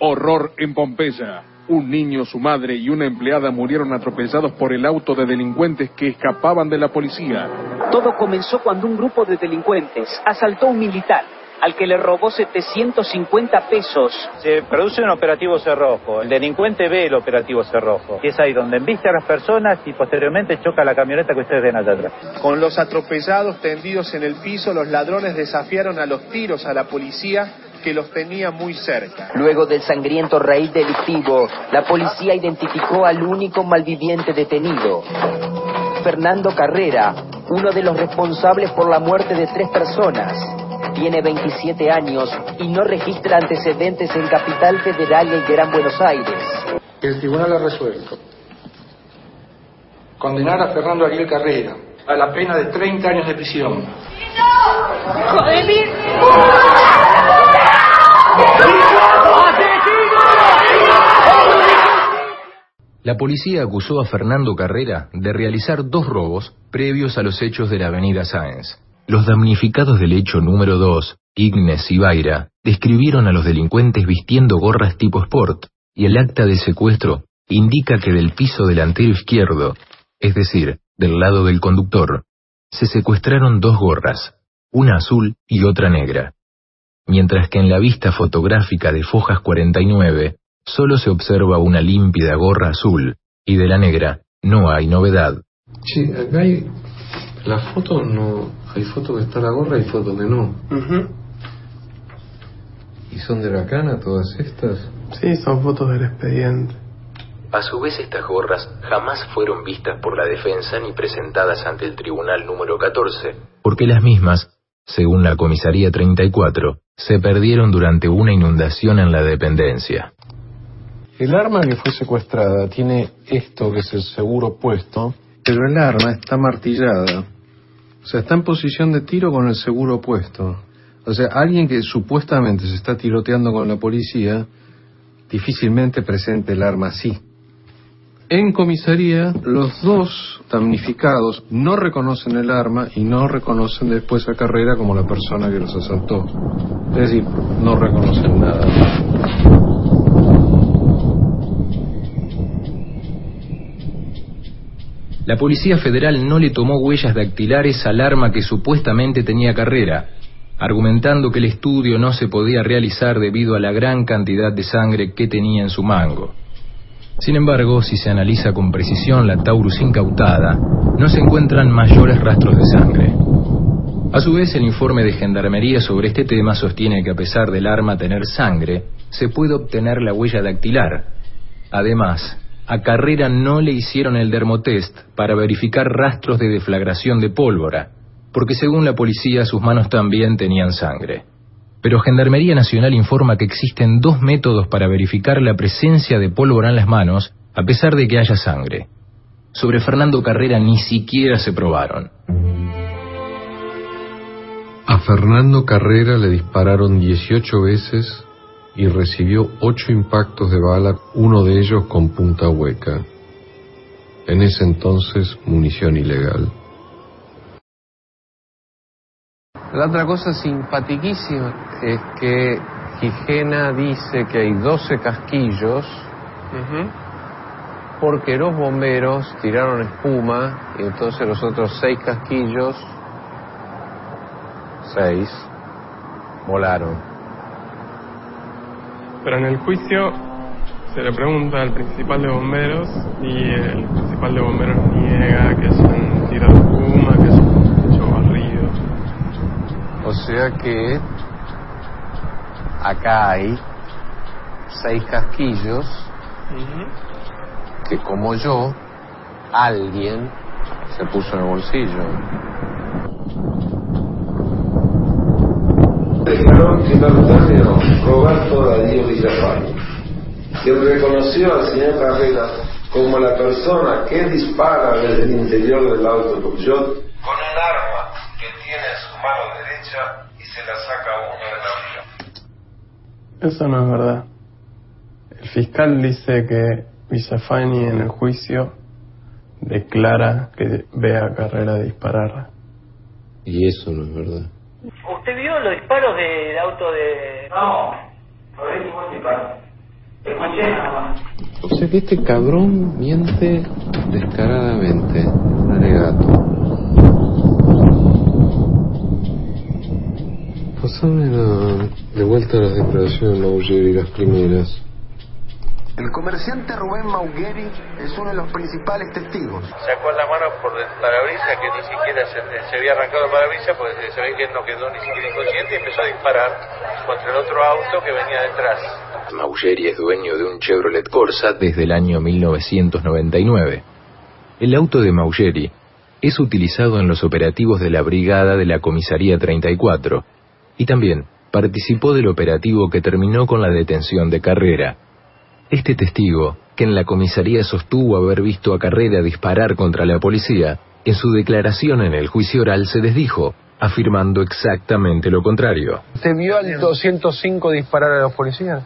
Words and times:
Horror 0.00 0.52
en 0.58 0.74
Pompeya. 0.74 1.42
Un 1.68 1.90
niño, 1.90 2.24
su 2.24 2.38
madre 2.38 2.76
y 2.76 2.88
una 2.88 3.04
empleada 3.04 3.50
murieron 3.50 3.92
atropellados 3.92 4.52
por 4.52 4.72
el 4.72 4.86
auto 4.86 5.14
de 5.14 5.26
delincuentes 5.26 5.90
que 5.90 6.08
escapaban 6.08 6.68
de 6.68 6.78
la 6.78 6.88
policía. 6.88 7.46
Todo 7.90 8.16
comenzó 8.16 8.60
cuando 8.60 8.86
un 8.86 8.96
grupo 8.96 9.24
de 9.24 9.36
delincuentes 9.36 10.08
asaltó 10.24 10.66
a 10.66 10.70
un 10.70 10.78
militar 10.78 11.24
al 11.60 11.74
que 11.74 11.86
le 11.86 11.96
robó 11.96 12.30
750 12.30 13.68
pesos. 13.68 14.30
Se 14.38 14.62
produce 14.62 15.02
un 15.02 15.10
operativo 15.10 15.58
cerrojo. 15.58 16.22
El 16.22 16.28
delincuente 16.28 16.88
ve 16.88 17.06
el 17.06 17.14
operativo 17.14 17.64
cerrojo. 17.64 18.20
Y 18.22 18.28
es 18.28 18.38
ahí 18.38 18.52
donde 18.52 18.76
embiste 18.76 19.08
a 19.08 19.12
las 19.12 19.24
personas 19.24 19.80
y 19.84 19.92
posteriormente 19.92 20.60
choca 20.62 20.84
la 20.84 20.94
camioneta 20.94 21.34
que 21.34 21.40
ustedes 21.40 21.62
ven 21.62 21.76
allá 21.76 21.92
atrás. 21.92 22.12
Con 22.40 22.60
los 22.60 22.78
atropellados 22.78 23.60
tendidos 23.60 24.14
en 24.14 24.22
el 24.22 24.36
piso, 24.36 24.72
los 24.72 24.88
ladrones 24.88 25.36
desafiaron 25.36 25.98
a 25.98 26.06
los 26.06 26.28
tiros 26.30 26.64
a 26.66 26.72
la 26.72 26.84
policía 26.84 27.52
que 27.88 27.94
los 27.94 28.10
tenía 28.10 28.50
muy 28.50 28.74
cerca. 28.74 29.30
Luego 29.32 29.64
del 29.64 29.80
sangriento 29.80 30.38
raíz 30.38 30.70
delictivo, 30.74 31.48
la 31.72 31.84
policía 31.84 32.34
identificó 32.34 33.06
al 33.06 33.22
único 33.22 33.64
malviviente 33.64 34.34
detenido. 34.34 35.02
Fernando 36.04 36.54
Carrera, 36.54 37.14
uno 37.48 37.70
de 37.72 37.82
los 37.82 37.96
responsables 37.96 38.72
por 38.72 38.90
la 38.90 38.98
muerte 39.00 39.34
de 39.34 39.46
tres 39.46 39.70
personas. 39.70 40.34
Tiene 40.94 41.22
27 41.22 41.90
años 41.90 42.30
y 42.58 42.68
no 42.68 42.84
registra 42.84 43.38
antecedentes 43.38 44.14
en 44.14 44.28
Capital 44.28 44.82
Federal 44.82 45.26
y 45.32 45.50
Gran 45.50 45.70
Buenos 45.70 45.98
Aires. 45.98 46.42
El 47.00 47.18
tribunal 47.20 47.54
ha 47.54 47.58
resuelto 47.58 48.18
condenar 50.18 50.60
a 50.60 50.74
Fernando 50.74 51.06
Ariel 51.06 51.26
Carrera 51.26 51.74
a 52.06 52.14
la 52.14 52.34
pena 52.34 52.54
de 52.54 52.66
30 52.66 53.08
años 53.08 53.26
de 53.28 53.34
prisión. 53.34 53.82
La 63.08 63.16
policía 63.16 63.62
acusó 63.62 64.02
a 64.02 64.04
Fernando 64.04 64.54
Carrera 64.54 65.08
de 65.14 65.32
realizar 65.32 65.88
dos 65.88 66.06
robos 66.06 66.54
previos 66.70 67.16
a 67.16 67.22
los 67.22 67.40
hechos 67.40 67.70
de 67.70 67.78
la 67.78 67.86
avenida 67.86 68.24
Sáenz. 68.24 68.78
Los 69.06 69.24
damnificados 69.24 69.98
del 69.98 70.12
hecho 70.12 70.42
número 70.42 70.76
2, 70.76 71.16
Ignes 71.34 71.90
y 71.90 71.96
Baira, 71.96 72.50
describieron 72.62 73.26
a 73.26 73.32
los 73.32 73.46
delincuentes 73.46 74.04
vistiendo 74.04 74.58
gorras 74.58 74.98
tipo 74.98 75.22
sport, 75.22 75.68
y 75.94 76.04
el 76.04 76.18
acta 76.18 76.44
de 76.44 76.56
secuestro 76.56 77.24
indica 77.48 77.98
que 77.98 78.12
del 78.12 78.32
piso 78.32 78.66
delantero 78.66 79.12
izquierdo, 79.12 79.74
es 80.20 80.34
decir, 80.34 80.80
del 80.98 81.18
lado 81.18 81.46
del 81.46 81.60
conductor, 81.60 82.24
se 82.70 82.84
secuestraron 82.84 83.60
dos 83.60 83.78
gorras, 83.78 84.34
una 84.70 84.96
azul 84.96 85.36
y 85.46 85.64
otra 85.64 85.88
negra. 85.88 86.34
Mientras 87.08 87.48
que 87.48 87.58
en 87.58 87.70
la 87.70 87.78
vista 87.78 88.12
fotográfica 88.12 88.92
de 88.92 89.02
Fojas 89.02 89.40
49 89.40 90.36
solo 90.66 90.98
se 90.98 91.08
observa 91.08 91.56
una 91.56 91.80
límpida 91.80 92.34
gorra 92.34 92.68
azul 92.68 93.16
y 93.46 93.56
de 93.56 93.66
la 93.66 93.78
negra 93.78 94.20
no 94.42 94.70
hay 94.70 94.86
novedad. 94.86 95.40
Sí, 95.82 96.12
acá 96.12 96.40
hay 96.40 96.66
la 97.46 97.72
foto 97.72 98.02
no 98.04 98.50
hay 98.74 98.84
foto 98.84 99.16
que 99.16 99.22
está 99.22 99.40
la 99.40 99.50
gorra 99.50 99.78
y 99.78 99.84
foto 99.84 100.14
que 100.14 100.24
no. 100.24 100.54
¿Y 103.10 103.18
son 103.20 103.40
de 103.40 103.50
la 103.50 103.64
cana 103.64 103.98
todas 103.98 104.36
estas? 104.38 104.90
Sí, 105.18 105.34
son 105.36 105.62
fotos 105.62 105.88
del 105.88 106.04
expediente. 106.04 106.74
A 107.50 107.62
su 107.62 107.80
vez 107.80 107.98
estas 107.98 108.26
gorras 108.26 108.68
jamás 108.82 109.26
fueron 109.32 109.64
vistas 109.64 109.98
por 110.02 110.14
la 110.14 110.26
defensa 110.26 110.78
ni 110.78 110.92
presentadas 110.92 111.64
ante 111.64 111.86
el 111.86 111.96
tribunal 111.96 112.44
número 112.44 112.76
14, 112.76 113.34
porque 113.62 113.86
las 113.86 114.02
mismas, 114.02 114.57
según 114.88 115.22
la 115.22 115.36
comisaría 115.36 115.90
34, 115.90 116.78
se 116.96 117.20
perdieron 117.20 117.70
durante 117.70 118.08
una 118.08 118.32
inundación 118.32 118.98
en 118.98 119.12
la 119.12 119.22
dependencia. 119.22 120.12
El 121.18 121.34
arma 121.34 121.60
que 121.60 121.76
fue 121.76 121.92
secuestrada 121.92 122.68
tiene 122.68 123.10
esto 123.26 123.70
que 123.70 123.80
es 123.80 123.92
el 123.92 124.02
seguro 124.02 124.58
puesto, 124.58 125.14
pero 125.44 125.68
el 125.68 125.76
arma 125.76 126.12
está 126.12 126.36
martillada. 126.36 127.24
O 128.02 128.06
sea, 128.06 128.20
está 128.20 128.34
en 128.34 128.44
posición 128.44 128.92
de 128.92 129.02
tiro 129.02 129.30
con 129.30 129.48
el 129.48 129.54
seguro 129.54 130.00
puesto. 130.00 130.56
O 131.04 131.12
sea, 131.12 131.26
alguien 131.32 131.68
que 131.68 131.82
supuestamente 131.82 132.66
se 132.66 132.74
está 132.74 132.96
tiroteando 132.96 133.52
con 133.52 133.68
la 133.68 133.76
policía, 133.76 134.46
difícilmente 135.30 136.02
presente 136.02 136.52
el 136.52 136.62
arma 136.62 136.88
así. 136.88 137.18
En 138.30 138.52
comisaría, 138.52 139.32
los 139.42 139.80
dos 139.80 140.42
damnificados 140.52 141.44
no 141.48 141.76
reconocen 141.76 142.36
el 142.36 142.50
arma 142.50 142.88
y 142.94 143.02
no 143.02 143.26
reconocen 143.26 143.88
después 143.88 144.28
a 144.28 144.34
Carrera 144.34 144.76
como 144.76 144.94
la 144.94 145.06
persona 145.06 145.48
que 145.48 145.58
los 145.58 145.74
asaltó. 145.74 146.26
Es 146.90 147.10
decir, 147.10 147.24
no 147.24 147.74
reconocen 147.76 148.38
nada. 148.38 148.66
La 155.24 155.36
Policía 155.38 155.78
Federal 155.78 156.28
no 156.28 156.38
le 156.38 156.50
tomó 156.50 156.76
huellas 156.80 157.14
dactilares 157.14 157.86
al 157.86 157.98
arma 158.02 158.30
que 158.30 158.42
supuestamente 158.42 159.22
tenía 159.22 159.54
Carrera, 159.54 160.10
argumentando 160.58 161.30
que 161.30 161.38
el 161.38 161.46
estudio 161.46 161.98
no 161.98 162.12
se 162.12 162.28
podía 162.28 162.62
realizar 162.62 163.18
debido 163.20 163.54
a 163.54 163.60
la 163.60 163.72
gran 163.72 164.04
cantidad 164.04 164.52
de 164.52 164.64
sangre 164.64 165.14
que 165.14 165.28
tenía 165.28 165.62
en 165.62 165.70
su 165.70 165.82
mango. 165.82 166.34
Sin 167.20 167.34
embargo, 167.34 167.82
si 167.82 167.96
se 167.96 168.10
analiza 168.10 168.52
con 168.52 168.70
precisión 168.70 169.26
la 169.26 169.36
Taurus 169.42 169.80
incautada, 169.80 170.54
no 170.98 171.08
se 171.08 171.20
encuentran 171.20 171.70
mayores 171.70 172.20
rastros 172.20 172.56
de 172.56 172.64
sangre. 172.64 173.12
A 174.12 174.20
su 174.20 174.32
vez, 174.32 174.54
el 174.54 174.62
informe 174.62 175.02
de 175.02 175.12
Gendarmería 175.12 175.80
sobre 175.80 176.08
este 176.08 176.24
tema 176.24 176.54
sostiene 176.54 177.02
que 177.02 177.10
a 177.10 177.16
pesar 177.16 177.50
del 177.50 177.66
arma 177.66 177.96
tener 177.96 178.24
sangre, 178.24 178.84
se 179.10 179.28
puede 179.28 179.54
obtener 179.54 180.00
la 180.00 180.12
huella 180.12 180.42
dactilar. 180.42 181.06
Además, 181.72 182.38
a 182.66 182.82
Carrera 182.82 183.28
no 183.28 183.60
le 183.60 183.72
hicieron 183.72 184.16
el 184.16 184.30
dermotest 184.30 184.96
para 185.16 185.34
verificar 185.34 185.88
rastros 185.88 186.38
de 186.38 186.48
deflagración 186.48 187.18
de 187.18 187.30
pólvora, 187.30 187.88
porque 188.32 188.54
según 188.54 188.84
la 188.84 188.94
policía 188.94 189.44
sus 189.44 189.60
manos 189.60 189.88
también 189.88 190.36
tenían 190.36 190.72
sangre. 190.72 191.24
Pero 191.80 192.00
Gendarmería 192.00 192.54
Nacional 192.54 192.92
informa 192.94 193.36
que 193.36 193.44
existen 193.44 194.00
dos 194.00 194.20
métodos 194.20 194.66
para 194.68 194.88
verificar 194.88 195.40
la 195.40 195.54
presencia 195.54 196.18
de 196.18 196.30
pólvora 196.30 196.70
en 196.70 196.76
las 196.76 196.88
manos, 196.88 197.32
a 197.54 197.62
pesar 197.62 197.94
de 197.94 198.08
que 198.08 198.18
haya 198.18 198.36
sangre. 198.36 198.88
Sobre 199.52 199.80
Fernando 199.80 200.22
Carrera 200.22 200.58
ni 200.58 200.78
siquiera 200.78 201.38
se 201.38 201.52
probaron. 201.52 202.10
A 204.86 204.98
Fernando 205.00 205.64
Carrera 205.64 206.16
le 206.16 206.30
dispararon 206.30 206.98
18 206.98 207.62
veces 207.62 208.24
y 208.74 208.86
recibió 208.86 209.50
ocho 209.60 209.92
impactos 209.92 210.50
de 210.50 210.58
bala, 210.60 210.96
uno 211.14 211.44
de 211.44 211.58
ellos 211.58 211.86
con 211.86 212.10
punta 212.10 212.48
hueca. 212.48 213.04
En 214.26 214.42
ese 214.42 214.64
entonces, 214.64 215.38
munición 215.44 215.96
ilegal. 215.96 216.50
La 219.72 219.86
otra 219.86 220.06
cosa 220.06 220.32
simpatiquísima 220.32 221.52
es 221.82 222.00
que 222.18 222.58
Gijena 223.00 223.72
dice 223.72 224.24
que 224.26 224.38
hay 224.38 224.52
12 224.54 224.98
casquillos 224.98 225.86
porque 228.00 228.36
los 228.36 228.56
bomberos 228.56 229.36
tiraron 229.42 229.82
espuma 229.82 230.74
y 230.78 230.82
entonces 230.82 231.26
los 231.26 231.42
otros 231.42 231.76
seis 231.80 231.98
casquillos, 232.04 232.76
seis, 234.94 235.28
volaron. 236.46 236.96
Pero 239.24 239.38
en 239.38 239.44
el 239.46 239.56
juicio 239.58 240.12
se 240.94 241.02
le 241.02 241.12
pregunta 241.12 241.60
al 241.60 241.72
principal 241.72 242.22
de 242.22 242.28
bomberos 242.28 242.88
y 243.20 243.50
el 243.50 243.84
principal 243.84 244.34
de 244.34 244.40
bomberos 244.40 244.76
niega 244.94 245.54
que 245.56 245.66
es 245.66 245.78
un 245.78 246.28
tiro 246.30 246.46
de 246.46 246.54
espuma, 246.54 247.12
que 247.16 247.28
barrido. 247.28 247.47
O 250.08 250.14
sea 250.14 250.50
que 250.52 250.98
acá 252.82 253.32
hay 253.32 253.58
seis 254.82 255.04
casquillos 255.04 255.84
que 257.90 257.98
como 257.98 258.34
yo, 258.36 258.72
alguien 259.52 260.30
se 260.96 261.04
puso 261.04 261.34
en 261.34 261.40
el 261.40 261.44
bolsillo. 261.44 262.04
Dejaron 266.24 266.86
en 266.86 268.06
Roberto 268.06 268.64
Darío 268.64 269.08
Villafani, 269.08 269.76
quien 270.62 270.84
reconoció 270.86 271.54
al 271.54 271.66
señor 271.66 272.00
Carrera 272.00 272.46
como 272.94 273.18
la 273.18 273.36
persona 273.36 274.06
que 274.08 274.24
dispara 274.24 274.96
desde 274.96 275.24
el 275.24 275.32
interior 275.32 275.98
del 275.98 276.06
auto 276.06 276.40
Peugeot 276.40 276.94
con 277.20 277.34
un 277.36 277.58
arma 277.60 278.10
que 278.40 278.46
tiene 278.64 278.86
en 278.88 278.96
su 278.96 279.16
mano 279.18 279.67
derecha 279.78 280.28
y 280.38 280.42
se 280.42 280.60
la 280.60 280.76
saca 280.76 281.10
a 281.14 281.20
uno 281.20 281.44
de 281.44 281.58
la 281.64 281.72
vida. 281.86 282.02
Eso 283.48 283.68
no 283.68 283.84
es 283.84 283.90
verdad. 283.90 284.24
El 285.40 285.48
fiscal 285.50 286.02
dice 286.02 286.46
que 286.46 286.84
Villafani 287.10 287.84
en 287.84 288.00
el 288.00 288.08
juicio 288.08 288.72
declara 289.60 290.50
que 290.56 290.84
ve 290.92 291.16
a 291.16 291.34
Carrera 291.34 291.76
disparar. 291.76 292.48
Y 293.44 293.66
eso 293.66 293.90
no 293.92 294.04
es 294.04 294.14
verdad. 294.14 294.50
¿Usted 294.82 295.36
vio 295.36 295.58
los 295.60 295.72
disparos 295.80 296.16
del 296.16 296.58
auto 296.58 296.92
de.? 296.92 297.48
No, 297.50 297.92
no 298.56 298.66
vi 298.66 298.84
ningún 298.84 299.12
disparo. 299.12 299.68
O 301.62 301.68
sea 301.76 301.88
que 301.88 301.98
este 301.98 302.22
cabrón 302.22 302.98
miente 302.98 303.62
descaradamente. 304.10 305.26
Un 305.26 305.72
Pasame 310.98 311.26
la- 311.30 311.86
de 312.12 312.24
vuelta 312.24 312.58
las 312.58 312.74
declaraciones 312.74 313.38
de 313.38 313.46
Mauger 313.46 313.82
y 313.84 313.92
las 313.92 314.10
primeras. 314.10 314.82
El 315.96 316.10
comerciante 316.10 316.74
Rubén 316.74 317.06
Maugueri 317.06 317.70
es 318.02 318.18
uno 318.18 318.30
de 318.30 318.36
los 318.36 318.50
principales 318.50 319.06
testigos. 319.14 319.62
Sacó 319.86 320.10
la 320.10 320.26
mano 320.26 320.46
por 320.60 320.74
el 320.74 320.86
parabrisas 321.00 321.54
que 321.54 321.70
ni 321.70 321.82
siquiera 321.86 322.26
se, 322.26 322.70
se 322.70 322.76
había 322.78 322.92
arrancado 322.98 323.26
el 323.26 323.30
parabrisas 323.30 323.76
porque 323.78 323.94
se 324.10 324.20
ve 324.20 324.34
que 324.38 324.50
no 324.52 324.64
quedó 324.66 324.90
ni 324.90 324.98
siquiera 324.98 325.30
inconsciente 325.30 325.70
y 325.70 325.78
empezó 325.78 326.02
a 326.02 326.06
disparar 326.06 326.50
contra 327.06 327.30
el 327.30 327.36
otro 327.46 327.62
auto 327.62 328.04
que 328.04 328.10
venía 328.10 328.42
detrás. 328.42 328.80
Mauggeri 329.38 329.86
es 329.86 329.96
dueño 329.98 330.36
de 330.36 330.44
un 330.50 330.58
Chevrolet 330.58 331.08
Corsa 331.08 331.52
desde 331.52 331.84
el 331.84 331.92
año 331.92 332.20
1999. 332.20 333.84
El 334.58 334.74
auto 334.74 335.00
de 335.00 335.12
Mauggeri 335.12 335.70
es 336.22 336.40
utilizado 336.40 336.98
en 336.98 337.06
los 337.06 337.22
operativos 337.22 337.78
de 337.78 337.90
la 337.90 338.02
brigada 338.02 338.56
de 338.56 338.66
la 338.66 338.80
Comisaría 338.80 339.38
34 339.38 340.24
y 340.78 340.86
también 340.86 341.26
participó 341.50 342.14
del 342.14 342.28
operativo 342.28 342.88
que 342.88 343.00
terminó 343.00 343.46
con 343.46 343.60
la 343.60 343.68
detención 343.68 344.30
de 344.30 344.40
Carrera. 344.40 344.96
Este 345.70 345.94
testigo, 345.94 346.56
que 346.76 346.84
en 346.84 346.94
la 346.94 347.04
comisaría 347.04 347.64
sostuvo 347.64 348.16
haber 348.16 348.40
visto 348.40 348.72
a 348.72 348.78
Carrera 348.78 349.20
disparar 349.20 349.74
contra 349.74 350.06
la 350.06 350.18
policía, 350.18 350.78
en 351.04 351.14
su 351.14 351.30
declaración 351.32 352.02
en 352.02 352.14
el 352.14 352.28
juicio 352.28 352.62
oral 352.62 352.86
se 352.86 353.00
desdijo, 353.00 353.54
afirmando 353.80 354.42
exactamente 354.42 355.30
lo 355.30 355.42
contrario. 355.42 356.00
¿Usted 356.14 356.34
vio 356.36 356.56
al 356.56 356.80
205 356.80 357.70
disparar 357.72 358.12
a 358.12 358.22
los 358.22 358.32
policías? 358.32 358.84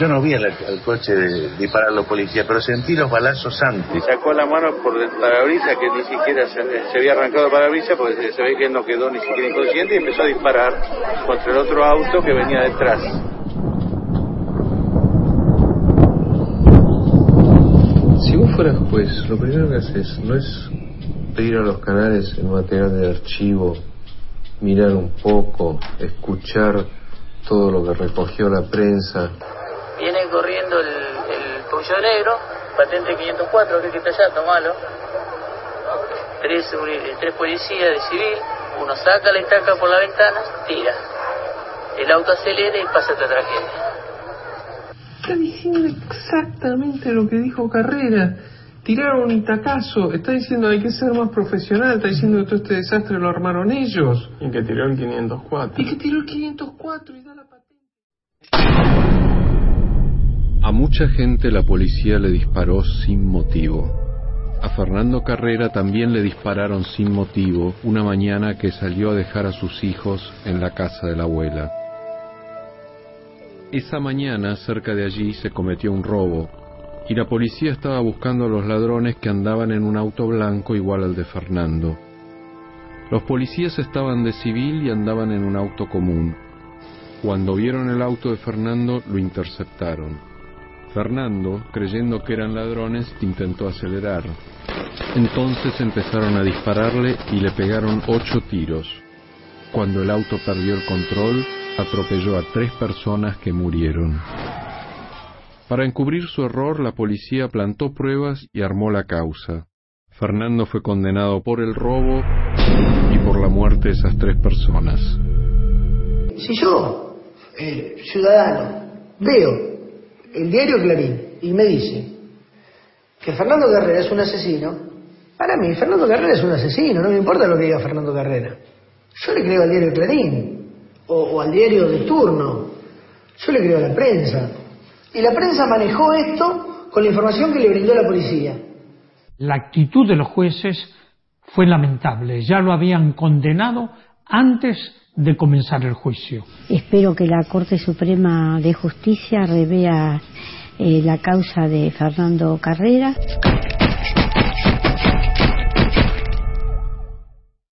Yo 0.00 0.08
no 0.08 0.22
vi 0.22 0.32
al, 0.32 0.46
al 0.46 0.80
coche 0.82 1.14
de- 1.14 1.56
disparar 1.58 1.90
a 1.90 1.92
los 1.92 2.06
policías, 2.06 2.46
pero 2.46 2.58
sentí 2.62 2.96
los 2.96 3.10
balazos 3.10 3.60
antes. 3.62 4.02
Sacó 4.02 4.32
la 4.32 4.46
mano 4.46 4.74
por 4.82 4.98
el 4.98 5.10
parabrisas 5.10 5.76
que 5.76 5.90
ni 5.90 6.02
siquiera 6.04 6.48
se, 6.48 6.62
se 6.90 6.98
había 6.98 7.12
arrancado 7.12 7.44
el 7.46 7.52
parabrisas 7.52 7.98
porque 7.98 8.14
se, 8.14 8.32
se 8.32 8.42
ve 8.42 8.56
que 8.56 8.70
no 8.70 8.82
quedó 8.82 9.10
ni 9.10 9.20
siquiera 9.20 9.48
inconsciente 9.50 9.94
y 9.94 9.98
empezó 9.98 10.22
a 10.22 10.26
disparar 10.26 10.72
contra 11.26 11.52
el 11.52 11.58
otro 11.58 11.84
auto 11.84 12.22
que 12.22 12.32
venía 12.32 12.60
detrás. 12.62 13.02
Si 18.24 18.36
vos 18.36 18.50
fueras 18.54 18.76
juez, 18.90 19.28
lo 19.28 19.36
primero 19.36 19.68
que 19.68 19.76
haces 19.76 20.18
no 20.24 20.34
es 20.34 20.70
pedir 21.36 21.56
a 21.56 21.60
los 21.62 21.78
canales 21.80 22.36
el 22.38 22.44
material 22.46 23.00
de 23.00 23.10
archivo, 23.10 23.76
mirar 24.62 24.92
un 24.94 25.10
poco, 25.22 25.78
escuchar 25.98 26.86
todo 27.46 27.70
lo 27.70 27.84
que 27.84 27.94
recogió 27.94 28.48
la 28.48 28.62
prensa. 28.62 29.30
Viene 30.00 30.28
corriendo 30.30 30.80
el, 30.80 30.88
el 30.88 31.64
Peugeot 31.68 32.00
negro, 32.00 32.38
patente 32.74 33.14
504, 33.16 33.82
que 33.82 33.90
que 33.90 33.98
está 33.98 34.10
allá, 34.10 34.34
tomalo. 34.34 34.74
Tres, 36.40 36.74
policías 37.36 37.90
de 37.90 38.00
civil, 38.08 38.38
uno 38.80 38.96
saca 38.96 39.30
la 39.30 39.40
estaca 39.40 39.76
por 39.76 39.90
la 39.90 39.98
ventana, 39.98 40.40
tira. 40.66 40.94
El 41.98 42.10
auto 42.12 42.32
acelera 42.32 42.78
y 42.78 42.84
pasa 42.84 43.12
esta 43.12 43.26
tragedia. 43.26 43.70
Está 45.20 45.34
diciendo 45.34 45.86
exactamente 45.86 47.12
lo 47.12 47.28
que 47.28 47.36
dijo 47.36 47.68
Carrera. 47.68 48.36
Tiraron 48.82 49.24
un 49.24 49.32
itacazo. 49.32 50.14
Está 50.14 50.32
diciendo 50.32 50.68
hay 50.68 50.80
que 50.80 50.90
ser 50.90 51.12
más 51.12 51.28
profesional. 51.28 51.96
Está 51.96 52.08
diciendo 52.08 52.38
que 52.38 52.44
todo 52.44 52.56
este 52.56 52.76
desastre 52.76 53.18
lo 53.18 53.28
armaron 53.28 53.70
ellos. 53.70 54.30
Y 54.40 54.50
que 54.50 54.62
tiró 54.62 54.86
el 54.86 54.96
504. 54.96 55.82
Y 55.82 55.90
que 55.90 55.96
tiró 55.96 56.20
el 56.20 56.24
504 56.24 57.16
y 57.16 57.22
da 57.22 57.34
la 57.34 57.44
A 60.70 60.72
mucha 60.72 61.08
gente 61.08 61.50
la 61.50 61.64
policía 61.64 62.20
le 62.20 62.30
disparó 62.30 62.84
sin 62.84 63.26
motivo. 63.26 63.90
A 64.62 64.68
Fernando 64.68 65.24
Carrera 65.24 65.70
también 65.70 66.12
le 66.12 66.22
dispararon 66.22 66.84
sin 66.84 67.10
motivo 67.10 67.74
una 67.82 68.04
mañana 68.04 68.56
que 68.56 68.70
salió 68.70 69.10
a 69.10 69.16
dejar 69.16 69.46
a 69.46 69.52
sus 69.52 69.82
hijos 69.82 70.32
en 70.44 70.60
la 70.60 70.70
casa 70.70 71.08
de 71.08 71.16
la 71.16 71.24
abuela. 71.24 71.72
Esa 73.72 73.98
mañana, 73.98 74.54
cerca 74.54 74.94
de 74.94 75.04
allí, 75.04 75.32
se 75.32 75.50
cometió 75.50 75.90
un 75.90 76.04
robo 76.04 76.48
y 77.08 77.16
la 77.16 77.28
policía 77.28 77.72
estaba 77.72 77.98
buscando 77.98 78.44
a 78.44 78.48
los 78.48 78.64
ladrones 78.64 79.16
que 79.16 79.28
andaban 79.28 79.72
en 79.72 79.82
un 79.82 79.96
auto 79.96 80.28
blanco 80.28 80.76
igual 80.76 81.02
al 81.02 81.16
de 81.16 81.24
Fernando. 81.24 81.98
Los 83.10 83.24
policías 83.24 83.76
estaban 83.80 84.22
de 84.22 84.34
civil 84.34 84.86
y 84.86 84.90
andaban 84.90 85.32
en 85.32 85.42
un 85.42 85.56
auto 85.56 85.88
común. 85.88 86.36
Cuando 87.22 87.56
vieron 87.56 87.90
el 87.90 88.00
auto 88.00 88.30
de 88.30 88.36
Fernando, 88.36 89.02
lo 89.10 89.18
interceptaron. 89.18 90.29
Fernando, 90.92 91.62
creyendo 91.72 92.22
que 92.22 92.32
eran 92.32 92.54
ladrones, 92.54 93.14
intentó 93.20 93.68
acelerar. 93.68 94.24
Entonces 95.14 95.80
empezaron 95.80 96.36
a 96.36 96.42
dispararle 96.42 97.16
y 97.32 97.40
le 97.40 97.50
pegaron 97.52 98.02
ocho 98.06 98.40
tiros. 98.50 98.88
Cuando 99.72 100.02
el 100.02 100.10
auto 100.10 100.38
perdió 100.44 100.74
el 100.74 100.84
control, 100.84 101.44
atropelló 101.78 102.36
a 102.36 102.42
tres 102.52 102.72
personas 102.72 103.36
que 103.38 103.52
murieron. 103.52 104.20
Para 105.68 105.86
encubrir 105.86 106.24
su 106.24 106.42
error, 106.42 106.80
la 106.80 106.92
policía 106.92 107.46
plantó 107.46 107.94
pruebas 107.94 108.48
y 108.52 108.62
armó 108.62 108.90
la 108.90 109.04
causa. 109.04 109.66
Fernando 110.10 110.66
fue 110.66 110.82
condenado 110.82 111.42
por 111.42 111.60
el 111.60 111.74
robo 111.74 112.20
y 113.12 113.18
por 113.18 113.40
la 113.40 113.48
muerte 113.48 113.88
de 113.88 113.94
esas 113.94 114.18
tres 114.18 114.36
personas. 114.38 115.00
Si 116.36 116.60
yo, 116.60 117.16
eh, 117.56 117.96
ciudadano, 118.02 118.90
veo 119.20 119.69
el 120.34 120.50
diario 120.50 120.78
Clarín 120.78 121.38
y 121.42 121.52
me 121.52 121.64
dice 121.64 122.04
que 123.20 123.32
Fernando 123.32 123.66
Carrera 123.70 124.00
es 124.00 124.10
un 124.10 124.20
asesino, 124.20 124.78
para 125.36 125.56
mí 125.56 125.74
Fernando 125.74 126.06
Carrera 126.06 126.34
es 126.34 126.42
un 126.42 126.52
asesino, 126.52 127.02
no 127.02 127.10
me 127.10 127.18
importa 127.18 127.46
lo 127.46 127.56
que 127.56 127.64
diga 127.64 127.80
Fernando 127.80 128.12
Carrera. 128.12 128.56
Yo 129.14 129.34
le 129.34 129.42
creo 129.42 129.62
al 129.62 129.70
diario 129.70 129.92
Clarín 129.92 130.72
o, 131.06 131.14
o 131.14 131.40
al 131.40 131.50
diario 131.50 131.88
de 131.88 131.98
turno, 132.00 132.70
yo 133.38 133.52
le 133.52 133.58
creo 133.60 133.78
a 133.78 133.88
la 133.88 133.94
prensa. 133.94 134.50
Y 135.12 135.20
la 135.20 135.32
prensa 135.32 135.66
manejó 135.66 136.12
esto 136.12 136.88
con 136.90 137.02
la 137.02 137.08
información 137.08 137.52
que 137.52 137.60
le 137.60 137.68
brindó 137.68 137.94
la 137.94 138.06
policía. 138.06 138.56
La 139.38 139.54
actitud 139.54 140.06
de 140.06 140.16
los 140.16 140.28
jueces 140.28 140.94
fue 141.54 141.66
lamentable. 141.66 142.42
Ya 142.42 142.60
lo 142.60 142.72
habían 142.72 143.12
condenado 143.12 143.90
antes 144.30 144.94
de 145.16 145.36
comenzar 145.36 145.84
el 145.84 145.94
juicio. 145.94 146.44
Espero 146.68 147.14
que 147.14 147.26
la 147.26 147.44
Corte 147.44 147.78
Suprema 147.78 148.58
de 148.60 148.72
Justicia 148.72 149.44
revea 149.44 150.20
eh, 150.78 151.02
la 151.04 151.18
causa 151.18 151.62
de 151.62 151.90
Fernando 151.90 152.58
Carrera. 152.58 153.14